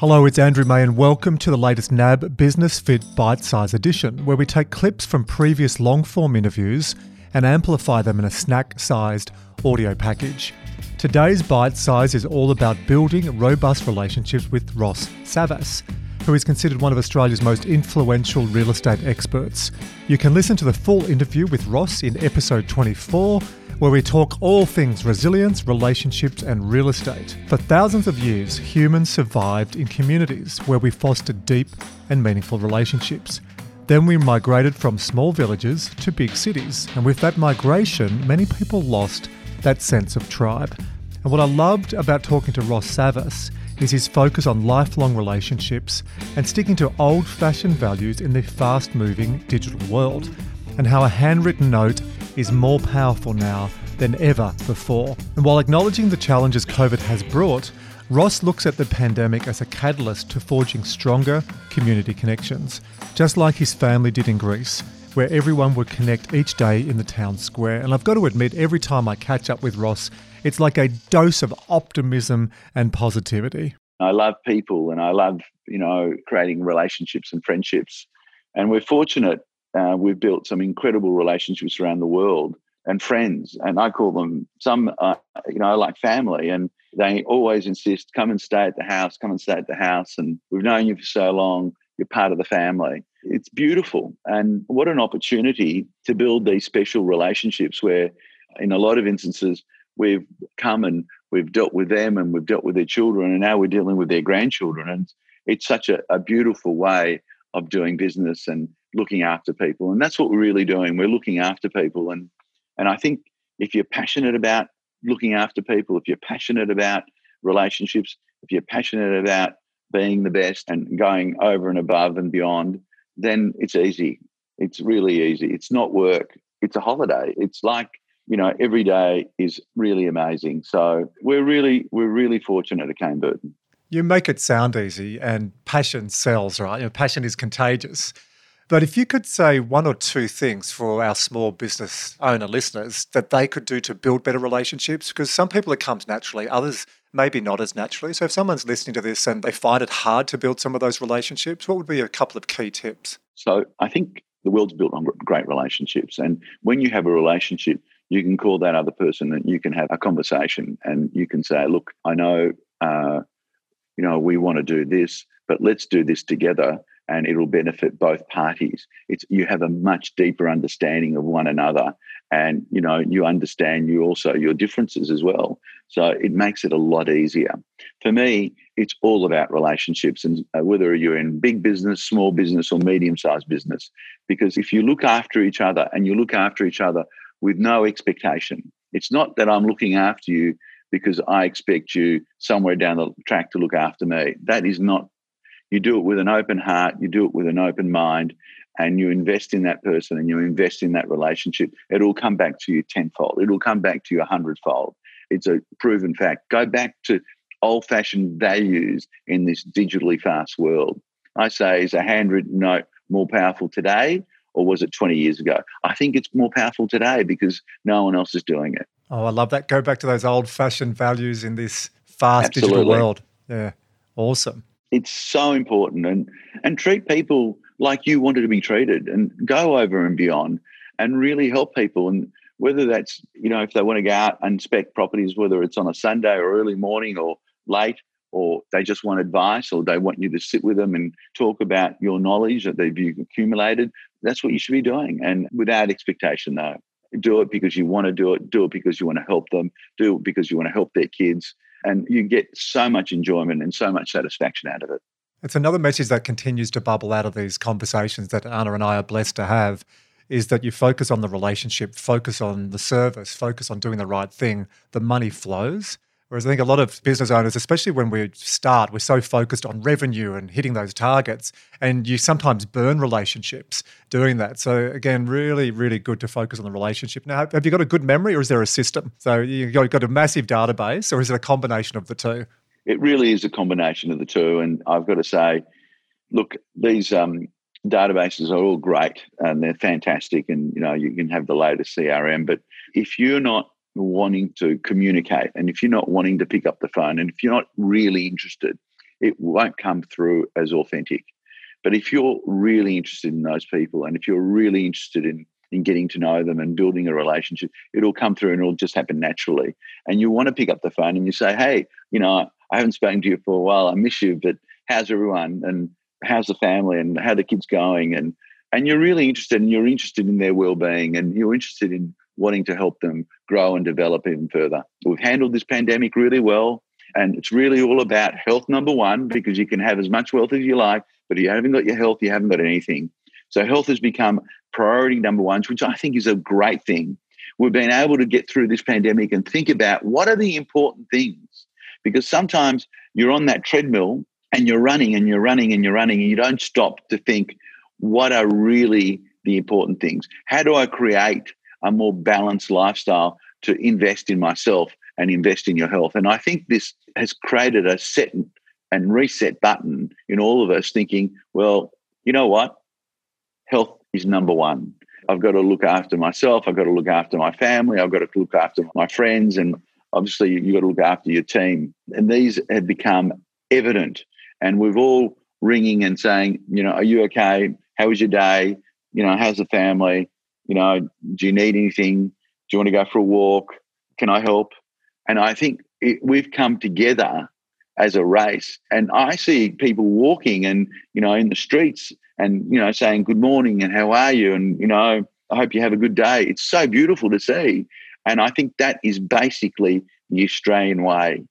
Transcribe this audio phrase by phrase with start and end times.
[0.00, 4.26] Hello, it's Andrew May, and welcome to the latest NAB Business Fit Bite Size edition,
[4.26, 6.94] where we take clips from previous long form interviews
[7.32, 9.30] and amplify them in a snack sized
[9.64, 10.52] audio package.
[10.98, 15.82] Today's bite size is all about building robust relationships with Ross Savas,
[16.26, 19.70] who is considered one of Australia's most influential real estate experts.
[20.08, 23.40] You can listen to the full interview with Ross in episode 24
[23.78, 27.36] where we talk all things resilience, relationships, and real estate.
[27.46, 31.68] For thousands of years, humans survived in communities where we fostered deep
[32.10, 33.40] and meaningful relationships.
[33.86, 38.82] Then we migrated from small villages to big cities, and with that migration, many people
[38.82, 39.28] lost
[39.62, 40.74] that sense of tribe.
[41.22, 46.02] And what I loved about talking to Ross Savas is his focus on lifelong relationships
[46.36, 50.30] and sticking to old fashioned values in the fast moving digital world,
[50.78, 52.00] and how a handwritten note
[52.36, 55.16] is more powerful now than ever before.
[55.36, 57.70] And while acknowledging the challenges COVID has brought,
[58.08, 62.80] Ross looks at the pandemic as a catalyst to forging stronger community connections,
[63.14, 64.82] just like his family did in Greece,
[65.14, 67.80] where everyone would connect each day in the town square.
[67.80, 70.10] And I've got to admit, every time I catch up with Ross,
[70.46, 73.74] it's like a dose of optimism and positivity.
[73.98, 78.06] I love people and I love, you know, creating relationships and friendships.
[78.54, 79.40] And we're fortunate
[79.76, 84.46] uh, we've built some incredible relationships around the world and friends, and I call them
[84.60, 85.16] some, uh,
[85.48, 86.48] you know, like family.
[86.48, 89.74] And they always insist, come and stay at the house, come and stay at the
[89.74, 90.14] house.
[90.16, 93.02] And we've known you for so long, you're part of the family.
[93.24, 94.16] It's beautiful.
[94.24, 98.10] And what an opportunity to build these special relationships where,
[98.60, 99.62] in a lot of instances,
[99.96, 103.58] we've come and we've dealt with them and we've dealt with their children, and now
[103.58, 104.88] we're dealing with their grandchildren.
[104.88, 105.12] And
[105.46, 107.22] it's such a, a beautiful way
[107.54, 109.92] of doing business and looking after people.
[109.92, 110.96] And that's what we're really doing.
[110.96, 112.10] We're looking after people.
[112.10, 112.30] And
[112.78, 113.20] and I think
[113.58, 114.68] if you're passionate about
[115.02, 117.04] looking after people, if you're passionate about
[117.42, 119.54] relationships, if you're passionate about
[119.92, 122.80] being the best and going over and above and beyond,
[123.16, 124.20] then it's easy.
[124.58, 125.46] It's really easy.
[125.46, 126.38] It's not work.
[126.60, 127.34] It's a holiday.
[127.36, 127.90] It's like,
[128.26, 130.62] you know, every day is really amazing.
[130.64, 133.54] So we're really, we're really fortunate at Kay & Burton.
[133.88, 136.78] You make it sound easy and passion sells, right?
[136.78, 138.12] You know, passion is contagious.
[138.68, 143.06] But if you could say one or two things for our small business owner listeners
[143.12, 146.84] that they could do to build better relationships, because some people it comes naturally, others
[147.12, 148.12] maybe not as naturally.
[148.12, 150.80] So if someone's listening to this and they find it hard to build some of
[150.80, 153.20] those relationships, what would be a couple of key tips?
[153.36, 156.18] So I think the world's built on great relationships.
[156.18, 159.72] And when you have a relationship, you can call that other person and you can
[159.72, 163.20] have a conversation and you can say, look, I know, uh,
[163.96, 166.78] you know, we want to do this, but let's do this together
[167.08, 168.86] and it'll benefit both parties.
[169.08, 171.94] It's you have a much deeper understanding of one another,
[172.32, 175.60] and you know you understand you also your differences as well.
[175.88, 177.54] So it makes it a lot easier.
[178.02, 182.72] For me, it's all about relationships, and uh, whether you're in big business, small business,
[182.72, 183.90] or medium-sized business,
[184.26, 187.04] because if you look after each other and you look after each other
[187.46, 190.56] with no expectation, it's not that I'm looking after you
[190.90, 194.34] because I expect you somewhere down the track to look after me.
[194.42, 195.08] That is not
[195.70, 198.34] you do it with an open heart, you do it with an open mind,
[198.80, 202.58] and you invest in that person and you invest in that relationship, it'll come back
[202.62, 203.38] to you tenfold.
[203.40, 204.96] It'll come back to you a hundredfold.
[205.30, 206.48] It's a proven fact.
[206.48, 207.20] Go back to
[207.62, 211.00] old fashioned values in this digitally fast world.
[211.36, 214.24] I say, is a handwritten note more powerful today
[214.56, 215.62] or was it 20 years ago?
[215.84, 218.88] I think it's more powerful today because no one else is doing it.
[219.10, 219.68] Oh, I love that.
[219.68, 222.78] Go back to those old fashioned values in this fast Absolutely.
[222.78, 223.22] digital world.
[223.48, 223.72] Yeah,
[224.16, 224.64] awesome.
[224.90, 226.28] It's so important and
[226.64, 230.60] and treat people like you wanted to be treated and go over and beyond
[230.98, 234.38] and really help people and whether that's you know if they want to go out
[234.42, 237.36] and inspect properties whether it's on a Sunday or early morning or
[237.66, 238.00] late
[238.32, 241.60] or they just want advice or they want you to sit with them and talk
[241.60, 243.90] about your knowledge that they've accumulated
[244.26, 246.76] that's what you should be doing and without expectation though
[247.20, 249.48] do it because you want to do it do it because you want to help
[249.50, 251.54] them do it because you want to help their kids
[251.86, 255.00] and you get so much enjoyment and so much satisfaction out of it.
[255.42, 258.96] It's another message that continues to bubble out of these conversations that Anna and I
[258.96, 259.84] are blessed to have
[260.28, 264.06] is that you focus on the relationship, focus on the service, focus on doing the
[264.06, 264.66] right thing.
[264.90, 265.98] The money flows.
[266.28, 269.64] Whereas I think a lot of business owners, especially when we start, we're so focused
[269.64, 274.58] on revenue and hitting those targets, and you sometimes burn relationships doing that.
[274.58, 277.26] So again, really, really good to focus on the relationship.
[277.26, 279.12] Now, have you got a good memory, or is there a system?
[279.18, 282.46] So you've got a massive database, or is it a combination of the two?
[282.86, 285.62] It really is a combination of the two, and I've got to say,
[286.32, 287.46] look, these um,
[287.86, 291.96] databases are all great and they're fantastic, and you know you can have the latest
[291.96, 292.60] CRM, but
[292.94, 293.70] if you're not
[294.02, 297.42] wanting to communicate and if you're not wanting to pick up the phone and if
[297.42, 298.78] you're not really interested
[299.20, 301.24] it won't come through as authentic.
[301.82, 305.82] But if you're really interested in those people and if you're really interested in in
[305.82, 309.18] getting to know them and building a relationship, it'll come through and it'll just happen
[309.18, 309.74] naturally.
[310.06, 312.76] And you want to pick up the phone and you say, Hey, you know, I
[312.76, 313.88] haven't spoken to you for a while.
[313.88, 314.56] I miss you, but
[314.86, 315.62] how's everyone?
[315.64, 315.90] And
[316.22, 318.14] how's the family and how the kids going?
[318.14, 318.34] And
[318.72, 322.64] and you're really interested and you're interested in their well-being and you're interested in wanting
[322.64, 324.82] to help them grow and develop even further.
[325.04, 326.82] We've handled this pandemic really well.
[327.14, 330.52] And it's really all about health, number one, because you can have as much wealth
[330.52, 333.10] as you like, but if you haven't got your health, you haven't got anything.
[333.48, 334.40] So health has become
[334.72, 337.16] priority number one, which I think is a great thing.
[337.58, 341.06] We've been able to get through this pandemic and think about what are the important
[341.10, 341.38] things.
[342.04, 346.20] Because sometimes you're on that treadmill and you're running and you're running and you're running
[346.20, 347.56] and you don't stop to think
[347.98, 350.28] what are really the important things.
[350.46, 351.52] How do I create
[351.84, 356.14] a more balanced lifestyle to invest in myself and invest in your health?
[356.14, 358.32] And I think this has created a set
[358.92, 361.90] and reset button in all of us thinking, well,
[362.24, 362.76] you know what?
[363.66, 364.94] Health is number one.
[365.28, 366.64] I've got to look after myself.
[366.66, 367.98] I've got to look after my family.
[367.98, 369.56] I've got to look after my friends.
[369.56, 369.74] And
[370.12, 371.94] obviously, you've got to look after your team.
[372.12, 373.32] And these have become
[373.70, 374.24] evident.
[374.60, 377.74] And we've all ringing and saying, you know, are you okay?
[377.96, 378.76] How was your day?
[379.12, 380.30] You know, how's the family?
[380.68, 382.28] You know, do you need anything?
[382.28, 382.32] Do
[382.72, 383.74] you want to go for a walk?
[384.18, 384.72] Can I help?
[385.28, 387.48] And I think it, we've come together
[387.98, 388.78] as a race.
[388.90, 393.24] And I see people walking and, you know, in the streets and, you know, saying,
[393.24, 394.52] good morning and how are you?
[394.52, 396.42] And, you know, I hope you have a good day.
[396.44, 397.86] It's so beautiful to see.
[398.26, 401.44] And I think that is basically the Australian way.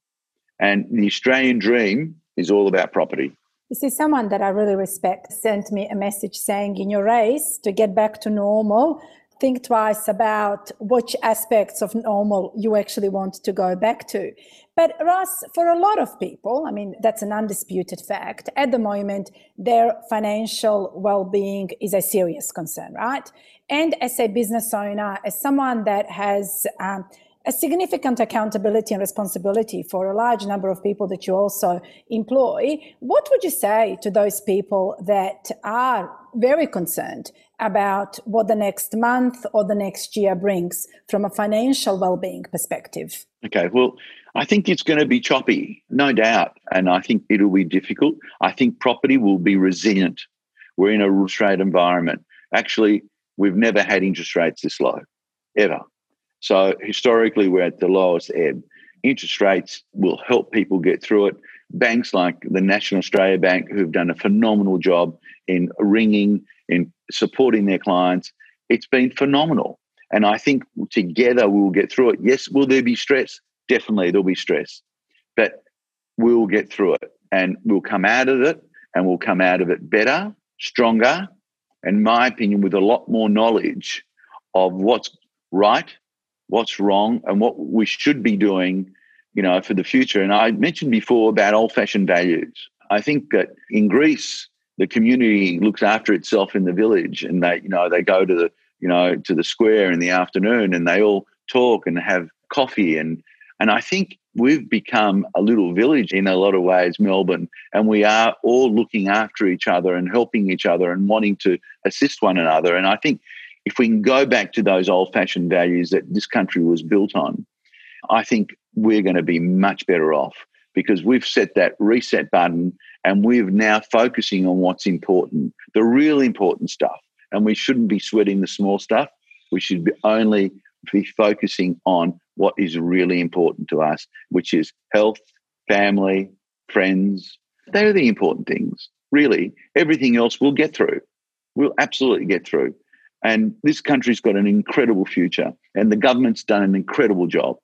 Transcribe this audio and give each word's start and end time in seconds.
And 0.59 0.85
the 0.91 1.07
Australian 1.07 1.59
dream 1.59 2.15
is 2.37 2.51
all 2.51 2.67
about 2.67 2.91
property. 2.91 3.35
You 3.69 3.75
see, 3.75 3.89
someone 3.89 4.29
that 4.29 4.43
I 4.43 4.49
really 4.49 4.75
respect 4.75 5.33
sent 5.33 5.71
me 5.71 5.87
a 5.89 5.95
message 5.95 6.35
saying, 6.37 6.77
in 6.77 6.91
your 6.91 7.03
race 7.03 7.59
to 7.63 7.71
get 7.71 7.95
back 7.95 8.21
to 8.21 8.29
normal, 8.29 9.01
think 9.41 9.63
twice 9.63 10.07
about 10.07 10.71
which 10.79 11.15
aspects 11.23 11.81
of 11.81 11.95
normal 11.95 12.53
you 12.55 12.75
actually 12.75 13.09
want 13.09 13.33
to 13.43 13.51
go 13.51 13.75
back 13.75 14.07
to. 14.09 14.31
But 14.75 14.93
Russ, 15.01 15.43
for 15.55 15.67
a 15.67 15.79
lot 15.79 15.99
of 15.99 16.19
people, 16.19 16.65
I 16.67 16.71
mean, 16.71 16.93
that's 17.01 17.23
an 17.23 17.31
undisputed 17.31 18.01
fact. 18.01 18.49
At 18.55 18.71
the 18.71 18.77
moment, 18.77 19.31
their 19.57 19.95
financial 20.11 20.91
well 20.95 21.23
being 21.23 21.71
is 21.81 21.95
a 21.95 22.01
serious 22.01 22.51
concern, 22.51 22.93
right? 22.93 23.29
And 23.69 23.95
as 23.99 24.19
a 24.19 24.27
business 24.27 24.75
owner, 24.75 25.17
as 25.25 25.41
someone 25.41 25.85
that 25.85 26.09
has 26.11 26.67
um, 26.79 27.05
a 27.47 27.51
significant 27.51 28.19
accountability 28.19 28.93
and 28.93 29.01
responsibility 29.01 29.83
for 29.83 30.09
a 30.09 30.15
large 30.15 30.45
number 30.45 30.69
of 30.69 30.81
people 30.81 31.07
that 31.07 31.27
you 31.27 31.35
also 31.35 31.81
employ. 32.09 32.77
What 32.99 33.27
would 33.31 33.43
you 33.43 33.51
say 33.51 33.97
to 34.01 34.09
those 34.09 34.41
people 34.41 34.95
that 35.05 35.51
are 35.63 36.11
very 36.35 36.67
concerned 36.67 37.31
about 37.59 38.17
what 38.25 38.47
the 38.47 38.55
next 38.55 38.95
month 38.95 39.45
or 39.53 39.63
the 39.63 39.75
next 39.75 40.17
year 40.17 40.35
brings 40.35 40.87
from 41.09 41.23
a 41.23 41.29
financial 41.29 41.97
well-being 41.99 42.43
perspective? 42.51 43.25
Okay, 43.45 43.69
well, 43.71 43.95
I 44.33 44.43
think 44.43 44.67
it's 44.67 44.83
going 44.83 44.99
to 44.99 45.05
be 45.05 45.21
choppy, 45.21 45.83
no 45.89 46.11
doubt, 46.11 46.57
and 46.71 46.89
I 46.89 46.99
think 46.99 47.23
it'll 47.29 47.51
be 47.51 47.63
difficult. 47.63 48.15
I 48.41 48.51
think 48.51 48.79
property 48.79 49.17
will 49.17 49.39
be 49.39 49.55
resilient. 49.55 50.21
We're 50.75 50.91
in 50.91 51.01
a 51.01 51.05
interest 51.05 51.39
rate 51.39 51.61
environment. 51.61 52.25
Actually, 52.53 53.03
we've 53.37 53.55
never 53.55 53.81
had 53.81 54.03
interest 54.03 54.35
rates 54.35 54.61
this 54.61 54.81
low, 54.81 54.99
ever. 55.57 55.79
So 56.45 56.75
historically, 56.79 57.47
we're 57.47 57.63
at 57.63 57.79
the 57.79 57.87
lowest 57.87 58.29
ebb. 58.35 58.61
Interest 59.01 59.41
rates 59.41 59.81
will 59.93 60.21
help 60.27 60.51
people 60.51 60.77
get 60.77 61.01
through 61.01 61.25
it. 61.25 61.37
Banks 61.71 62.13
like 62.13 62.37
the 62.43 62.61
National 62.61 62.99
Australia 62.99 63.39
Bank, 63.39 63.71
who've 63.71 63.91
done 63.91 64.11
a 64.11 64.15
phenomenal 64.15 64.77
job 64.77 65.17
in 65.47 65.71
ringing, 65.79 66.45
in 66.69 66.93
supporting 67.09 67.65
their 67.65 67.79
clients, 67.79 68.31
it's 68.69 68.85
been 68.85 69.09
phenomenal. 69.09 69.79
And 70.11 70.23
I 70.23 70.37
think 70.37 70.61
together 70.91 71.49
we'll 71.49 71.71
get 71.71 71.91
through 71.91 72.11
it. 72.11 72.19
Yes, 72.21 72.47
will 72.47 72.67
there 72.67 72.83
be 72.83 72.95
stress? 72.95 73.41
Definitely, 73.67 74.11
there'll 74.11 74.23
be 74.23 74.35
stress. 74.35 74.83
But 75.35 75.63
we'll 76.15 76.45
get 76.45 76.71
through 76.71 76.93
it 77.01 77.11
and 77.31 77.57
we'll 77.65 77.81
come 77.81 78.05
out 78.05 78.29
of 78.29 78.43
it 78.43 78.63
and 78.93 79.07
we'll 79.07 79.17
come 79.17 79.41
out 79.41 79.61
of 79.61 79.71
it 79.71 79.89
better, 79.89 80.31
stronger, 80.59 81.27
in 81.83 82.03
my 82.03 82.27
opinion, 82.27 82.61
with 82.61 82.75
a 82.75 82.79
lot 82.79 83.09
more 83.09 83.29
knowledge 83.29 84.05
of 84.53 84.73
what's 84.73 85.09
right 85.51 85.91
what's 86.47 86.79
wrong 86.79 87.21
and 87.25 87.39
what 87.39 87.57
we 87.57 87.85
should 87.85 88.21
be 88.21 88.37
doing, 88.37 88.91
you 89.33 89.43
know, 89.43 89.61
for 89.61 89.73
the 89.73 89.83
future. 89.83 90.21
And 90.21 90.33
I 90.33 90.51
mentioned 90.51 90.91
before 90.91 91.29
about 91.29 91.53
old-fashioned 91.53 92.07
values. 92.07 92.69
I 92.91 93.01
think 93.01 93.31
that 93.31 93.49
in 93.69 93.87
Greece, 93.87 94.47
the 94.77 94.87
community 94.87 95.59
looks 95.59 95.81
after 95.81 96.13
itself 96.13 96.55
in 96.55 96.65
the 96.65 96.73
village, 96.73 97.23
and 97.23 97.41
they, 97.41 97.61
you 97.61 97.69
know, 97.69 97.89
they 97.89 98.01
go 98.01 98.25
to 98.25 98.35
the, 98.35 98.51
you 98.79 98.87
know, 98.87 99.15
to 99.15 99.33
the 99.33 99.43
square 99.43 99.91
in 99.91 99.99
the 99.99 100.09
afternoon, 100.09 100.73
and 100.73 100.87
they 100.87 101.01
all 101.01 101.25
talk 101.47 101.87
and 101.87 101.97
have 101.97 102.29
coffee, 102.49 102.97
and 102.97 103.23
and 103.59 103.71
I 103.71 103.79
think 103.79 104.17
we've 104.35 104.69
become 104.69 105.25
a 105.33 105.41
little 105.41 105.73
village 105.73 106.11
in 106.11 106.27
a 106.27 106.35
lot 106.35 106.55
of 106.55 106.61
ways, 106.61 106.99
Melbourne, 106.99 107.47
and 107.73 107.87
we 107.87 108.03
are 108.03 108.35
all 108.43 108.69
looking 108.73 109.07
after 109.07 109.47
each 109.47 109.67
other 109.67 109.95
and 109.95 110.11
helping 110.11 110.51
each 110.51 110.65
other 110.65 110.91
and 110.91 111.07
wanting 111.07 111.37
to 111.37 111.57
assist 111.85 112.21
one 112.21 112.37
another. 112.37 112.75
And 112.75 112.85
I 112.85 112.97
think 112.97 113.21
if 113.65 113.79
we 113.79 113.87
can 113.87 114.01
go 114.01 114.25
back 114.25 114.53
to 114.53 114.63
those 114.63 114.89
old 114.89 115.11
fashioned 115.13 115.49
values 115.49 115.89
that 115.89 116.13
this 116.13 116.27
country 116.27 116.63
was 116.63 116.83
built 116.83 117.15
on, 117.15 117.45
I 118.09 118.23
think 118.23 118.55
we're 118.75 119.01
going 119.01 119.15
to 119.15 119.23
be 119.23 119.39
much 119.39 119.85
better 119.87 120.13
off 120.13 120.35
because 120.73 121.03
we've 121.03 121.25
set 121.25 121.55
that 121.55 121.75
reset 121.79 122.29
button 122.29 122.77
and 123.03 123.23
we're 123.23 123.49
now 123.49 123.81
focusing 123.91 124.45
on 124.45 124.57
what's 124.57 124.85
important, 124.85 125.53
the 125.73 125.83
real 125.83 126.21
important 126.21 126.69
stuff. 126.69 126.99
And 127.31 127.43
we 127.43 127.55
shouldn't 127.55 127.87
be 127.87 127.99
sweating 127.99 128.41
the 128.41 128.47
small 128.47 128.77
stuff. 128.77 129.09
We 129.51 129.59
should 129.59 129.83
be 129.83 129.91
only 130.03 130.51
be 130.91 131.05
focusing 131.17 131.79
on 131.85 132.19
what 132.35 132.53
is 132.57 132.77
really 132.77 133.19
important 133.19 133.69
to 133.69 133.81
us, 133.81 134.05
which 134.29 134.53
is 134.53 134.71
health, 134.93 135.17
family, 135.67 136.29
friends. 136.69 137.39
They're 137.67 137.93
the 137.93 138.07
important 138.07 138.47
things. 138.47 138.89
Really, 139.11 139.53
everything 139.75 140.17
else 140.17 140.39
we'll 140.39 140.51
get 140.51 140.75
through. 140.75 141.01
We'll 141.55 141.73
absolutely 141.79 142.25
get 142.25 142.45
through. 142.45 142.75
And 143.25 143.55
this 143.63 143.81
country's 143.81 144.19
got 144.19 144.35
an 144.35 144.45
incredible 144.45 145.05
future, 145.05 145.51
and 145.73 145.91
the 145.91 145.95
government's 145.95 146.43
done 146.43 146.61
an 146.61 146.75
incredible 146.75 147.25
job, 147.25 147.57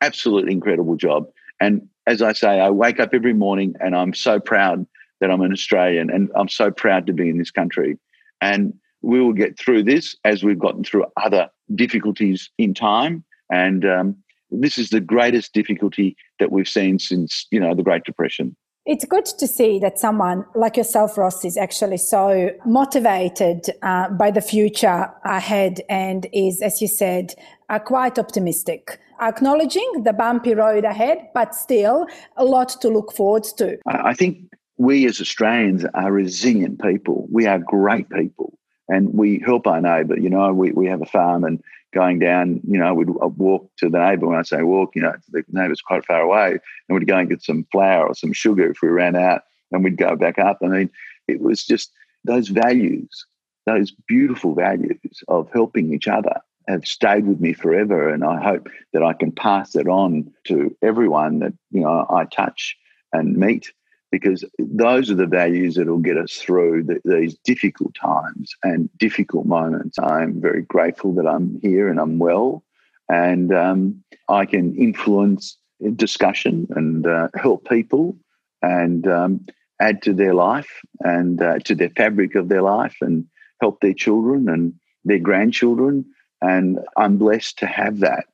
absolutely 0.00 0.52
incredible 0.52 0.96
job. 0.96 1.28
And 1.60 1.88
as 2.08 2.20
I 2.20 2.32
say, 2.32 2.58
I 2.58 2.70
wake 2.70 2.98
up 2.98 3.10
every 3.14 3.32
morning 3.32 3.76
and 3.78 3.94
I'm 3.94 4.12
so 4.12 4.40
proud 4.40 4.84
that 5.20 5.30
I'm 5.30 5.40
an 5.40 5.52
Australian 5.52 6.10
and 6.10 6.30
I'm 6.34 6.48
so 6.48 6.72
proud 6.72 7.06
to 7.06 7.12
be 7.12 7.28
in 7.28 7.38
this 7.38 7.52
country. 7.52 7.96
And 8.40 8.74
we 9.02 9.20
will 9.20 9.32
get 9.32 9.56
through 9.56 9.84
this 9.84 10.16
as 10.24 10.42
we've 10.42 10.58
gotten 10.58 10.82
through 10.82 11.06
other 11.22 11.48
difficulties 11.76 12.50
in 12.58 12.74
time. 12.74 13.22
And 13.52 13.84
um, 13.84 14.16
this 14.50 14.78
is 14.78 14.90
the 14.90 15.00
greatest 15.00 15.52
difficulty 15.52 16.16
that 16.40 16.50
we've 16.50 16.68
seen 16.68 16.98
since, 16.98 17.46
you 17.52 17.60
know, 17.60 17.72
the 17.72 17.84
Great 17.84 18.02
Depression. 18.02 18.56
It's 18.86 19.06
good 19.06 19.24
to 19.24 19.46
see 19.46 19.78
that 19.78 19.98
someone 19.98 20.44
like 20.54 20.76
yourself, 20.76 21.16
Ross, 21.16 21.42
is 21.42 21.56
actually 21.56 21.96
so 21.96 22.50
motivated 22.66 23.70
uh, 23.80 24.10
by 24.10 24.30
the 24.30 24.42
future 24.42 25.10
ahead 25.24 25.80
and 25.88 26.26
is, 26.34 26.60
as 26.60 26.82
you 26.82 26.88
said, 26.88 27.32
uh, 27.70 27.78
quite 27.78 28.18
optimistic, 28.18 29.00
acknowledging 29.22 30.02
the 30.04 30.12
bumpy 30.12 30.54
road 30.54 30.84
ahead, 30.84 31.30
but 31.32 31.54
still 31.54 32.06
a 32.36 32.44
lot 32.44 32.68
to 32.82 32.90
look 32.90 33.14
forward 33.14 33.44
to. 33.56 33.78
I 33.86 34.12
think 34.12 34.52
we 34.76 35.06
as 35.06 35.18
Australians 35.18 35.86
are 35.94 36.12
resilient 36.12 36.82
people. 36.82 37.26
We 37.32 37.46
are 37.46 37.58
great 37.58 38.10
people 38.10 38.58
and 38.90 39.14
we 39.14 39.38
help 39.38 39.66
our 39.66 39.80
neighbour. 39.80 40.18
You 40.18 40.28
know, 40.28 40.52
we, 40.52 40.72
we 40.72 40.88
have 40.88 41.00
a 41.00 41.06
farm 41.06 41.44
and 41.44 41.62
going 41.94 42.18
down, 42.18 42.60
you 42.68 42.78
know, 42.78 42.92
we'd 42.92 43.08
walk 43.08 43.70
to 43.78 43.88
the 43.88 43.98
neighbour. 43.98 44.26
When 44.26 44.38
I 44.38 44.42
say 44.42 44.62
walk, 44.62 44.94
you 44.94 45.02
know, 45.02 45.14
the 45.28 45.44
neighbour's 45.48 45.80
quite 45.80 46.04
far 46.04 46.20
away, 46.20 46.58
and 46.88 46.98
we'd 46.98 47.06
go 47.08 47.16
and 47.16 47.30
get 47.30 47.42
some 47.42 47.66
flour 47.72 48.08
or 48.08 48.14
some 48.14 48.32
sugar 48.32 48.70
if 48.70 48.82
we 48.82 48.88
ran 48.88 49.16
out. 49.16 49.42
and 49.74 49.84
we'd 49.84 49.96
go 49.96 50.16
back 50.16 50.38
up. 50.38 50.58
I 50.62 50.66
mean, 50.66 50.90
it 51.28 51.40
was 51.40 51.64
just 51.64 51.92
those 52.24 52.48
values, 52.48 53.26
those 53.66 53.90
beautiful 53.90 54.54
values 54.54 55.22
of 55.28 55.50
helping 55.52 55.92
each 55.92 56.08
other 56.08 56.40
have 56.68 56.86
stayed 56.86 57.26
with 57.26 57.40
me 57.40 57.52
forever. 57.52 58.08
And 58.08 58.24
I 58.24 58.42
hope 58.42 58.68
that 58.92 59.02
I 59.02 59.12
can 59.12 59.32
pass 59.32 59.76
it 59.76 59.88
on 59.88 60.32
to 60.44 60.74
everyone 60.82 61.40
that, 61.40 61.52
you 61.70 61.80
know, 61.80 62.06
I 62.08 62.24
touch 62.24 62.76
and 63.12 63.36
meet 63.36 63.72
because 64.14 64.44
those 64.60 65.10
are 65.10 65.16
the 65.16 65.26
values 65.26 65.74
that 65.74 65.88
will 65.88 65.98
get 65.98 66.16
us 66.16 66.34
through 66.34 66.84
the, 66.84 67.00
these 67.04 67.34
difficult 67.38 67.92
times 67.96 68.54
and 68.62 68.88
difficult 68.96 69.44
moments. 69.44 69.98
I'm 69.98 70.40
very 70.40 70.62
grateful 70.62 71.12
that 71.14 71.26
I'm 71.26 71.58
here 71.62 71.88
and 71.88 71.98
I'm 71.98 72.20
well, 72.20 72.62
and 73.08 73.52
um, 73.52 74.04
I 74.28 74.46
can 74.46 74.72
influence 74.76 75.58
discussion 75.96 76.68
and 76.76 77.04
uh, 77.08 77.26
help 77.34 77.68
people 77.68 78.16
and 78.62 79.04
um, 79.08 79.44
add 79.80 80.00
to 80.02 80.12
their 80.12 80.32
life 80.32 80.70
and 81.00 81.42
uh, 81.42 81.58
to 81.64 81.74
their 81.74 81.90
fabric 81.90 82.36
of 82.36 82.48
their 82.48 82.62
life 82.62 82.96
and 83.00 83.26
help 83.60 83.80
their 83.80 83.94
children 83.94 84.48
and 84.48 84.74
their 85.04 85.18
grandchildren. 85.18 86.04
And 86.40 86.78
I'm 86.96 87.16
blessed 87.16 87.58
to 87.58 87.66
have 87.66 87.98
that. 87.98 88.26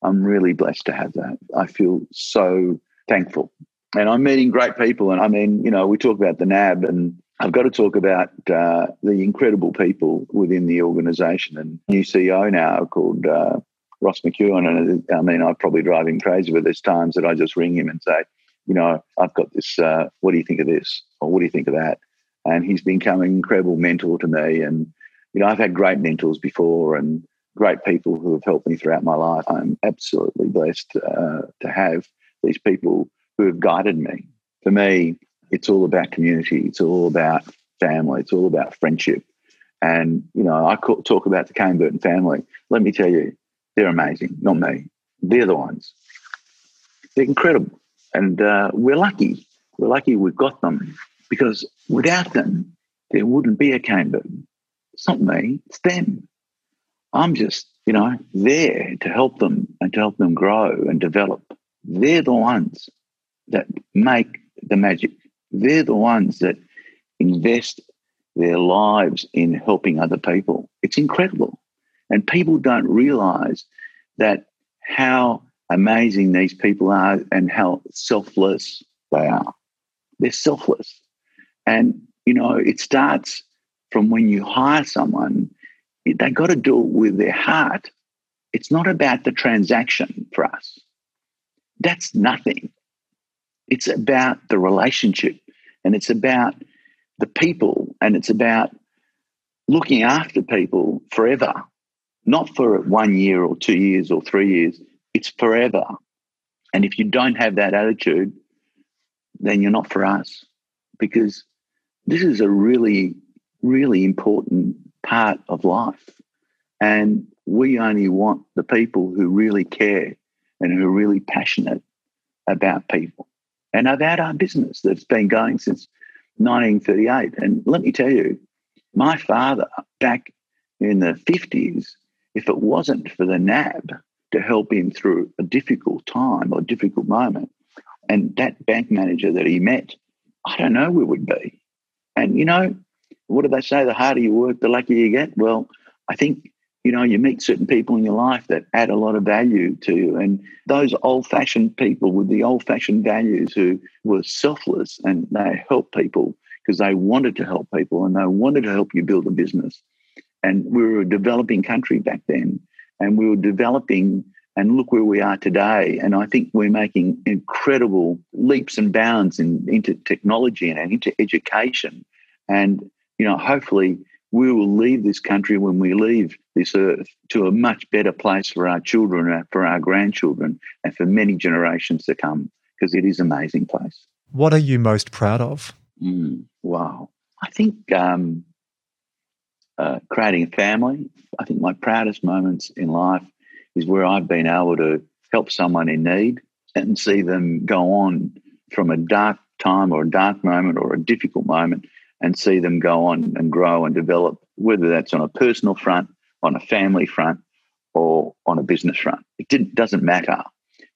I'm 0.00 0.22
really 0.22 0.52
blessed 0.52 0.86
to 0.86 0.92
have 0.92 1.12
that. 1.14 1.38
I 1.56 1.66
feel 1.66 2.02
so 2.12 2.80
thankful. 3.08 3.50
And 3.96 4.08
I'm 4.08 4.22
meeting 4.22 4.50
great 4.50 4.76
people. 4.76 5.12
And 5.12 5.20
I 5.20 5.28
mean, 5.28 5.64
you 5.64 5.70
know, 5.70 5.86
we 5.86 5.98
talk 5.98 6.18
about 6.18 6.38
the 6.38 6.46
NAB, 6.46 6.84
and 6.84 7.16
I've 7.40 7.52
got 7.52 7.62
to 7.62 7.70
talk 7.70 7.96
about 7.96 8.30
uh, 8.50 8.86
the 9.02 9.22
incredible 9.22 9.72
people 9.72 10.26
within 10.32 10.66
the 10.66 10.82
organisation. 10.82 11.58
And 11.58 11.78
new 11.88 12.02
CEO 12.02 12.50
now 12.50 12.84
called 12.86 13.26
uh, 13.26 13.60
Ross 14.00 14.20
McEwen. 14.20 14.66
And 14.66 15.04
I 15.12 15.20
mean, 15.20 15.42
I 15.42 15.52
probably 15.52 15.82
drive 15.82 16.08
him 16.08 16.20
crazy, 16.20 16.52
but 16.52 16.64
there's 16.64 16.80
times 16.80 17.14
that 17.14 17.24
I 17.24 17.34
just 17.34 17.56
ring 17.56 17.76
him 17.76 17.88
and 17.88 18.02
say, 18.02 18.24
you 18.66 18.74
know, 18.74 19.02
I've 19.18 19.34
got 19.34 19.52
this. 19.52 19.78
Uh, 19.78 20.08
what 20.20 20.32
do 20.32 20.38
you 20.38 20.44
think 20.44 20.60
of 20.60 20.66
this? 20.66 21.02
Or 21.20 21.30
what 21.30 21.40
do 21.40 21.44
you 21.44 21.50
think 21.50 21.68
of 21.68 21.74
that? 21.74 21.98
And 22.44 22.64
he's 22.64 22.82
become 22.82 23.20
an 23.20 23.28
incredible 23.28 23.76
mentor 23.76 24.18
to 24.18 24.26
me. 24.26 24.60
And, 24.60 24.92
you 25.32 25.40
know, 25.40 25.46
I've 25.46 25.58
had 25.58 25.74
great 25.74 25.98
mentors 25.98 26.38
before 26.38 26.96
and 26.96 27.22
great 27.56 27.84
people 27.84 28.18
who 28.18 28.32
have 28.32 28.44
helped 28.44 28.66
me 28.66 28.76
throughout 28.76 29.04
my 29.04 29.14
life. 29.14 29.44
I'm 29.48 29.78
absolutely 29.82 30.48
blessed 30.48 30.92
uh, 30.96 31.42
to 31.60 31.70
have 31.70 32.06
these 32.42 32.58
people 32.58 33.08
who 33.36 33.46
have 33.46 33.60
guided 33.60 33.98
me. 33.98 34.28
For 34.62 34.70
me, 34.70 35.16
it's 35.50 35.68
all 35.68 35.84
about 35.84 36.10
community. 36.10 36.62
It's 36.66 36.80
all 36.80 37.06
about 37.06 37.44
family. 37.80 38.20
It's 38.20 38.32
all 38.32 38.46
about 38.46 38.76
friendship. 38.76 39.22
And, 39.82 40.28
you 40.34 40.44
know, 40.44 40.66
I 40.66 40.76
talk 40.76 41.26
about 41.26 41.46
the 41.46 41.54
Kay 41.54 41.72
& 41.72 41.74
Burton 41.74 41.98
family. 41.98 42.42
Let 42.70 42.82
me 42.82 42.92
tell 42.92 43.08
you, 43.08 43.36
they're 43.76 43.88
amazing, 43.88 44.38
not 44.40 44.56
me. 44.56 44.86
They're 45.20 45.46
the 45.46 45.54
ones. 45.54 45.92
They're 47.14 47.24
incredible. 47.24 47.80
And 48.12 48.40
uh, 48.40 48.70
we're 48.72 48.96
lucky. 48.96 49.46
We're 49.78 49.88
lucky 49.88 50.16
we've 50.16 50.36
got 50.36 50.60
them 50.60 50.96
because 51.28 51.68
without 51.88 52.32
them, 52.32 52.76
there 53.10 53.26
wouldn't 53.26 53.58
be 53.58 53.72
a 53.72 53.78
Kay 53.78 54.02
& 54.02 54.04
Burton. 54.04 54.46
It's 54.94 55.08
not 55.08 55.20
me, 55.20 55.60
it's 55.66 55.80
them. 55.80 56.28
I'm 57.12 57.34
just, 57.34 57.66
you 57.84 57.92
know, 57.92 58.16
there 58.32 58.94
to 59.00 59.08
help 59.08 59.38
them 59.38 59.74
and 59.80 59.92
to 59.92 60.00
help 60.00 60.16
them 60.16 60.34
grow 60.34 60.70
and 60.70 61.00
develop. 61.00 61.42
They're 61.84 62.22
the 62.22 62.32
ones 62.32 62.88
that 63.48 63.66
make 63.94 64.38
the 64.62 64.76
magic. 64.76 65.12
They're 65.50 65.82
the 65.82 65.94
ones 65.94 66.38
that 66.40 66.56
invest 67.20 67.80
their 68.36 68.58
lives 68.58 69.26
in 69.32 69.54
helping 69.54 70.00
other 70.00 70.18
people. 70.18 70.68
It's 70.82 70.98
incredible. 70.98 71.60
And 72.10 72.26
people 72.26 72.58
don't 72.58 72.88
realize 72.88 73.64
that 74.18 74.46
how 74.80 75.42
amazing 75.70 76.32
these 76.32 76.54
people 76.54 76.90
are 76.90 77.20
and 77.32 77.50
how 77.50 77.82
selfless 77.90 78.82
they 79.10 79.26
are. 79.26 79.54
They're 80.18 80.32
selfless. 80.32 81.00
And, 81.66 82.02
you 82.26 82.34
know, 82.34 82.56
it 82.56 82.80
starts 82.80 83.42
from 83.90 84.10
when 84.10 84.28
you 84.28 84.44
hire 84.44 84.84
someone, 84.84 85.50
they 86.04 86.30
got 86.30 86.48
to 86.48 86.56
do 86.56 86.80
it 86.80 86.86
with 86.86 87.16
their 87.16 87.32
heart. 87.32 87.90
It's 88.52 88.70
not 88.70 88.86
about 88.86 89.24
the 89.24 89.32
transaction 89.32 90.26
for 90.34 90.44
us. 90.44 90.78
That's 91.80 92.14
nothing. 92.14 92.70
It's 93.68 93.88
about 93.88 94.38
the 94.48 94.58
relationship 94.58 95.36
and 95.84 95.94
it's 95.94 96.10
about 96.10 96.54
the 97.18 97.26
people 97.26 97.94
and 98.00 98.16
it's 98.16 98.30
about 98.30 98.70
looking 99.68 100.02
after 100.02 100.42
people 100.42 101.02
forever, 101.10 101.54
not 102.26 102.54
for 102.54 102.80
one 102.80 103.16
year 103.16 103.42
or 103.42 103.56
two 103.56 103.78
years 103.78 104.10
or 104.10 104.20
three 104.22 104.54
years. 104.54 104.80
It's 105.12 105.30
forever. 105.30 105.84
And 106.72 106.84
if 106.84 106.98
you 106.98 107.04
don't 107.04 107.36
have 107.36 107.56
that 107.56 107.74
attitude, 107.74 108.32
then 109.40 109.62
you're 109.62 109.70
not 109.70 109.90
for 109.90 110.04
us 110.04 110.44
because 110.98 111.44
this 112.06 112.22
is 112.22 112.40
a 112.40 112.50
really, 112.50 113.14
really 113.62 114.04
important 114.04 114.76
part 115.02 115.40
of 115.48 115.64
life. 115.64 116.10
And 116.80 117.28
we 117.46 117.78
only 117.78 118.08
want 118.08 118.42
the 118.56 118.64
people 118.64 119.12
who 119.14 119.28
really 119.28 119.64
care 119.64 120.16
and 120.60 120.72
who 120.72 120.86
are 120.86 120.90
really 120.90 121.20
passionate 121.20 121.82
about 122.46 122.88
people 122.88 123.28
and 123.74 123.88
I've 123.88 124.00
had 124.00 124.20
our 124.20 124.32
business 124.32 124.80
that's 124.80 125.04
been 125.04 125.26
going 125.26 125.58
since 125.58 125.88
1938. 126.36 127.34
And 127.38 127.62
let 127.66 127.82
me 127.82 127.90
tell 127.90 128.10
you, 128.10 128.38
my 128.94 129.16
father 129.16 129.66
back 129.98 130.32
in 130.80 131.00
the 131.00 131.14
50s, 131.26 131.88
if 132.36 132.48
it 132.48 132.58
wasn't 132.58 133.10
for 133.10 133.26
the 133.26 133.38
NAB 133.38 133.90
to 134.30 134.40
help 134.40 134.72
him 134.72 134.92
through 134.92 135.30
a 135.38 135.42
difficult 135.42 136.06
time 136.06 136.52
or 136.52 136.60
difficult 136.60 137.08
moment, 137.08 137.50
and 138.08 138.34
that 138.36 138.64
bank 138.64 138.90
manager 138.92 139.32
that 139.32 139.46
he 139.46 139.58
met, 139.58 139.94
I 140.46 140.56
don't 140.56 140.72
know 140.72 140.90
where 140.90 141.04
we'd 141.04 141.26
be. 141.26 141.60
And 142.14 142.38
you 142.38 142.44
know, 142.44 142.76
what 143.26 143.42
do 143.42 143.48
they 143.48 143.60
say? 143.60 143.84
The 143.84 143.92
harder 143.92 144.20
you 144.20 144.32
work, 144.32 144.60
the 144.60 144.68
luckier 144.68 144.96
you 144.96 145.10
get. 145.10 145.36
Well, 145.36 145.68
I 146.08 146.14
think 146.14 146.50
you 146.84 146.92
know, 146.92 147.02
you 147.02 147.18
meet 147.18 147.40
certain 147.40 147.66
people 147.66 147.96
in 147.96 148.04
your 148.04 148.14
life 148.14 148.46
that 148.48 148.66
add 148.74 148.90
a 148.90 148.96
lot 148.96 149.16
of 149.16 149.22
value 149.22 149.74
to 149.76 149.96
you. 149.96 150.16
And 150.16 150.44
those 150.66 150.94
old 151.02 151.26
fashioned 151.26 151.76
people 151.78 152.12
with 152.12 152.28
the 152.28 152.42
old 152.42 152.64
fashioned 152.64 153.02
values 153.02 153.54
who 153.54 153.80
were 154.04 154.22
selfless 154.22 155.00
and 155.02 155.26
they 155.30 155.64
helped 155.66 155.94
people 155.94 156.36
because 156.64 156.78
they 156.78 156.94
wanted 156.94 157.36
to 157.36 157.44
help 157.44 157.68
people 157.74 158.04
and 158.04 158.14
they 158.14 158.26
wanted 158.26 158.64
to 158.64 158.70
help 158.70 158.90
you 158.92 159.02
build 159.02 159.26
a 159.26 159.30
business. 159.30 159.82
And 160.42 160.66
we 160.66 160.82
were 160.82 161.00
a 161.00 161.08
developing 161.08 161.62
country 161.62 162.00
back 162.00 162.20
then. 162.28 162.60
And 163.00 163.16
we 163.16 163.28
were 163.28 163.36
developing 163.36 164.22
and 164.56 164.76
look 164.76 164.92
where 164.92 165.04
we 165.04 165.22
are 165.22 165.38
today. 165.38 165.98
And 165.98 166.14
I 166.14 166.26
think 166.26 166.50
we're 166.52 166.70
making 166.70 167.22
incredible 167.24 168.18
leaps 168.34 168.76
and 168.76 168.92
bounds 168.92 169.38
in, 169.38 169.64
into 169.68 169.94
technology 169.94 170.70
and 170.70 170.92
into 170.92 171.12
education. 171.18 172.04
And, 172.48 172.90
you 173.18 173.26
know, 173.26 173.38
hopefully 173.38 173.98
we 174.34 174.50
will 174.50 174.76
leave 174.76 175.04
this 175.04 175.20
country 175.20 175.56
when 175.58 175.78
we 175.78 175.94
leave 175.94 176.36
this 176.56 176.74
earth 176.74 177.06
to 177.28 177.46
a 177.46 177.52
much 177.52 177.88
better 177.90 178.10
place 178.10 178.48
for 178.48 178.66
our 178.66 178.80
children, 178.80 179.30
uh, 179.32 179.44
for 179.52 179.64
our 179.64 179.78
grandchildren, 179.78 180.58
and 180.82 180.92
for 180.96 181.06
many 181.06 181.36
generations 181.36 182.04
to 182.06 182.16
come, 182.16 182.50
because 182.74 182.94
it 182.94 183.04
is 183.04 183.20
an 183.20 183.30
amazing 183.30 183.64
place. 183.64 184.06
What 184.32 184.52
are 184.52 184.58
you 184.58 184.80
most 184.80 185.12
proud 185.12 185.40
of? 185.40 185.72
Mm, 186.02 186.46
wow. 186.64 187.10
I 187.44 187.50
think 187.50 187.92
um, 187.92 188.44
uh, 189.78 190.00
creating 190.10 190.42
a 190.52 190.56
family, 190.56 191.08
I 191.38 191.44
think 191.44 191.60
my 191.60 191.72
proudest 191.72 192.24
moments 192.24 192.70
in 192.70 192.88
life 192.88 193.22
is 193.76 193.86
where 193.86 194.04
I've 194.04 194.26
been 194.26 194.48
able 194.48 194.76
to 194.78 195.00
help 195.32 195.52
someone 195.52 195.88
in 195.88 196.02
need 196.02 196.40
and 196.74 196.98
see 196.98 197.22
them 197.22 197.66
go 197.66 197.92
on 198.00 198.36
from 198.72 198.90
a 198.90 198.96
dark 198.96 199.36
time 199.60 199.92
or 199.92 200.02
a 200.02 200.10
dark 200.10 200.42
moment 200.42 200.76
or 200.76 200.92
a 200.92 201.00
difficult 201.00 201.46
moment 201.46 201.84
and 202.24 202.38
see 202.38 202.58
them 202.58 202.80
go 202.80 203.06
on 203.06 203.34
and 203.36 203.52
grow 203.52 203.84
and 203.84 203.94
develop, 203.94 204.38
whether 204.54 204.88
that's 204.88 205.12
on 205.12 205.20
a 205.20 205.28
personal 205.28 205.74
front, 205.74 206.08
on 206.42 206.56
a 206.56 206.60
family 206.60 207.04
front, 207.04 207.40
or 207.92 208.34
on 208.46 208.58
a 208.58 208.62
business 208.62 208.96
front. 208.96 209.24
It 209.38 209.74
doesn't 209.74 210.02
matter 210.02 210.42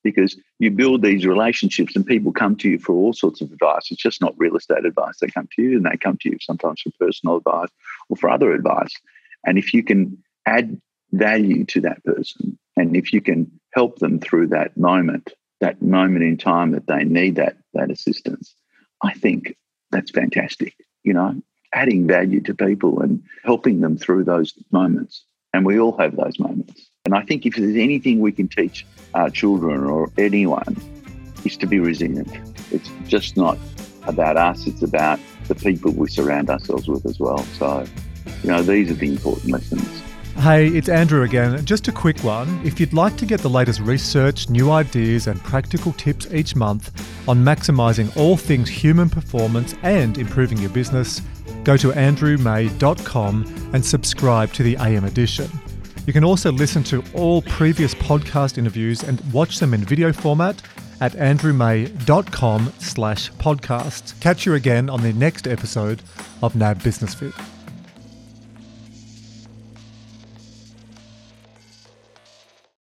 because 0.02 0.40
you 0.58 0.70
build 0.70 1.02
these 1.02 1.26
relationships 1.26 1.94
and 1.94 2.06
people 2.06 2.32
come 2.32 2.56
to 2.56 2.70
you 2.70 2.78
for 2.78 2.94
all 2.94 3.12
sorts 3.12 3.42
of 3.42 3.52
advice. 3.52 3.90
It's 3.90 4.02
just 4.02 4.22
not 4.22 4.34
real 4.38 4.56
estate 4.56 4.86
advice. 4.86 5.18
They 5.20 5.26
come 5.26 5.48
to 5.54 5.62
you 5.62 5.76
and 5.76 5.84
they 5.84 5.98
come 5.98 6.16
to 6.22 6.30
you 6.30 6.38
sometimes 6.40 6.80
for 6.80 6.90
personal 6.98 7.36
advice 7.36 7.68
or 8.08 8.16
for 8.16 8.30
other 8.30 8.52
advice. 8.52 8.94
And 9.44 9.58
if 9.58 9.74
you 9.74 9.82
can 9.82 10.16
add 10.46 10.80
value 11.12 11.66
to 11.66 11.82
that 11.82 12.02
person 12.04 12.58
and 12.76 12.96
if 12.96 13.12
you 13.12 13.20
can 13.20 13.52
help 13.74 13.98
them 13.98 14.18
through 14.18 14.48
that 14.48 14.78
moment, 14.78 15.34
that 15.60 15.82
moment 15.82 16.24
in 16.24 16.38
time 16.38 16.70
that 16.70 16.86
they 16.86 17.04
need 17.04 17.36
that, 17.36 17.58
that 17.74 17.90
assistance, 17.90 18.54
I 19.02 19.12
think 19.12 19.56
that's 19.90 20.10
fantastic 20.10 20.74
you 21.08 21.14
know, 21.14 21.34
adding 21.72 22.06
value 22.06 22.40
to 22.42 22.54
people 22.54 23.00
and 23.00 23.22
helping 23.44 23.80
them 23.80 23.96
through 23.96 24.24
those 24.24 24.52
moments. 24.70 25.24
And 25.54 25.64
we 25.64 25.80
all 25.80 25.96
have 25.96 26.14
those 26.16 26.38
moments. 26.38 26.90
And 27.06 27.14
I 27.14 27.22
think 27.22 27.46
if 27.46 27.56
there's 27.56 27.76
anything 27.76 28.20
we 28.20 28.32
can 28.32 28.48
teach 28.48 28.84
our 29.14 29.30
children 29.30 29.84
or 29.84 30.10
anyone, 30.18 30.76
is 31.44 31.56
to 31.56 31.66
be 31.66 31.78
resilient. 31.78 32.30
It's 32.70 32.90
just 33.06 33.36
not 33.38 33.56
about 34.06 34.36
us, 34.36 34.66
it's 34.66 34.82
about 34.82 35.18
the 35.46 35.54
people 35.54 35.92
we 35.92 36.08
surround 36.08 36.50
ourselves 36.50 36.88
with 36.88 37.06
as 37.06 37.18
well. 37.18 37.38
So, 37.58 37.86
you 38.42 38.50
know, 38.50 38.62
these 38.62 38.90
are 38.90 38.94
the 38.94 39.08
important 39.08 39.52
lessons. 39.52 40.02
Hey, 40.40 40.68
it's 40.68 40.88
Andrew 40.88 41.24
again. 41.24 41.64
Just 41.64 41.88
a 41.88 41.92
quick 41.92 42.22
one. 42.22 42.64
If 42.64 42.78
you'd 42.78 42.92
like 42.92 43.16
to 43.16 43.26
get 43.26 43.40
the 43.40 43.50
latest 43.50 43.80
research, 43.80 44.48
new 44.48 44.70
ideas, 44.70 45.26
and 45.26 45.42
practical 45.42 45.92
tips 45.94 46.32
each 46.32 46.54
month 46.54 47.28
on 47.28 47.44
maximising 47.44 48.16
all 48.16 48.36
things 48.36 48.68
human 48.68 49.10
performance 49.10 49.74
and 49.82 50.16
improving 50.16 50.58
your 50.58 50.70
business, 50.70 51.22
go 51.64 51.76
to 51.76 51.90
andrewmay.com 51.90 53.70
and 53.74 53.84
subscribe 53.84 54.52
to 54.52 54.62
the 54.62 54.76
AM 54.76 55.04
edition. 55.04 55.50
You 56.06 56.12
can 56.12 56.22
also 56.22 56.52
listen 56.52 56.84
to 56.84 57.02
all 57.14 57.42
previous 57.42 57.92
podcast 57.96 58.58
interviews 58.58 59.02
and 59.02 59.20
watch 59.32 59.58
them 59.58 59.74
in 59.74 59.80
video 59.80 60.12
format 60.12 60.62
at 61.00 61.14
andrewmay.com 61.14 62.72
slash 62.78 63.32
podcasts. 63.32 64.18
Catch 64.20 64.46
you 64.46 64.54
again 64.54 64.88
on 64.88 65.02
the 65.02 65.12
next 65.12 65.48
episode 65.48 66.00
of 66.42 66.54
NAB 66.54 66.80
Business 66.84 67.12
Fit. 67.12 67.34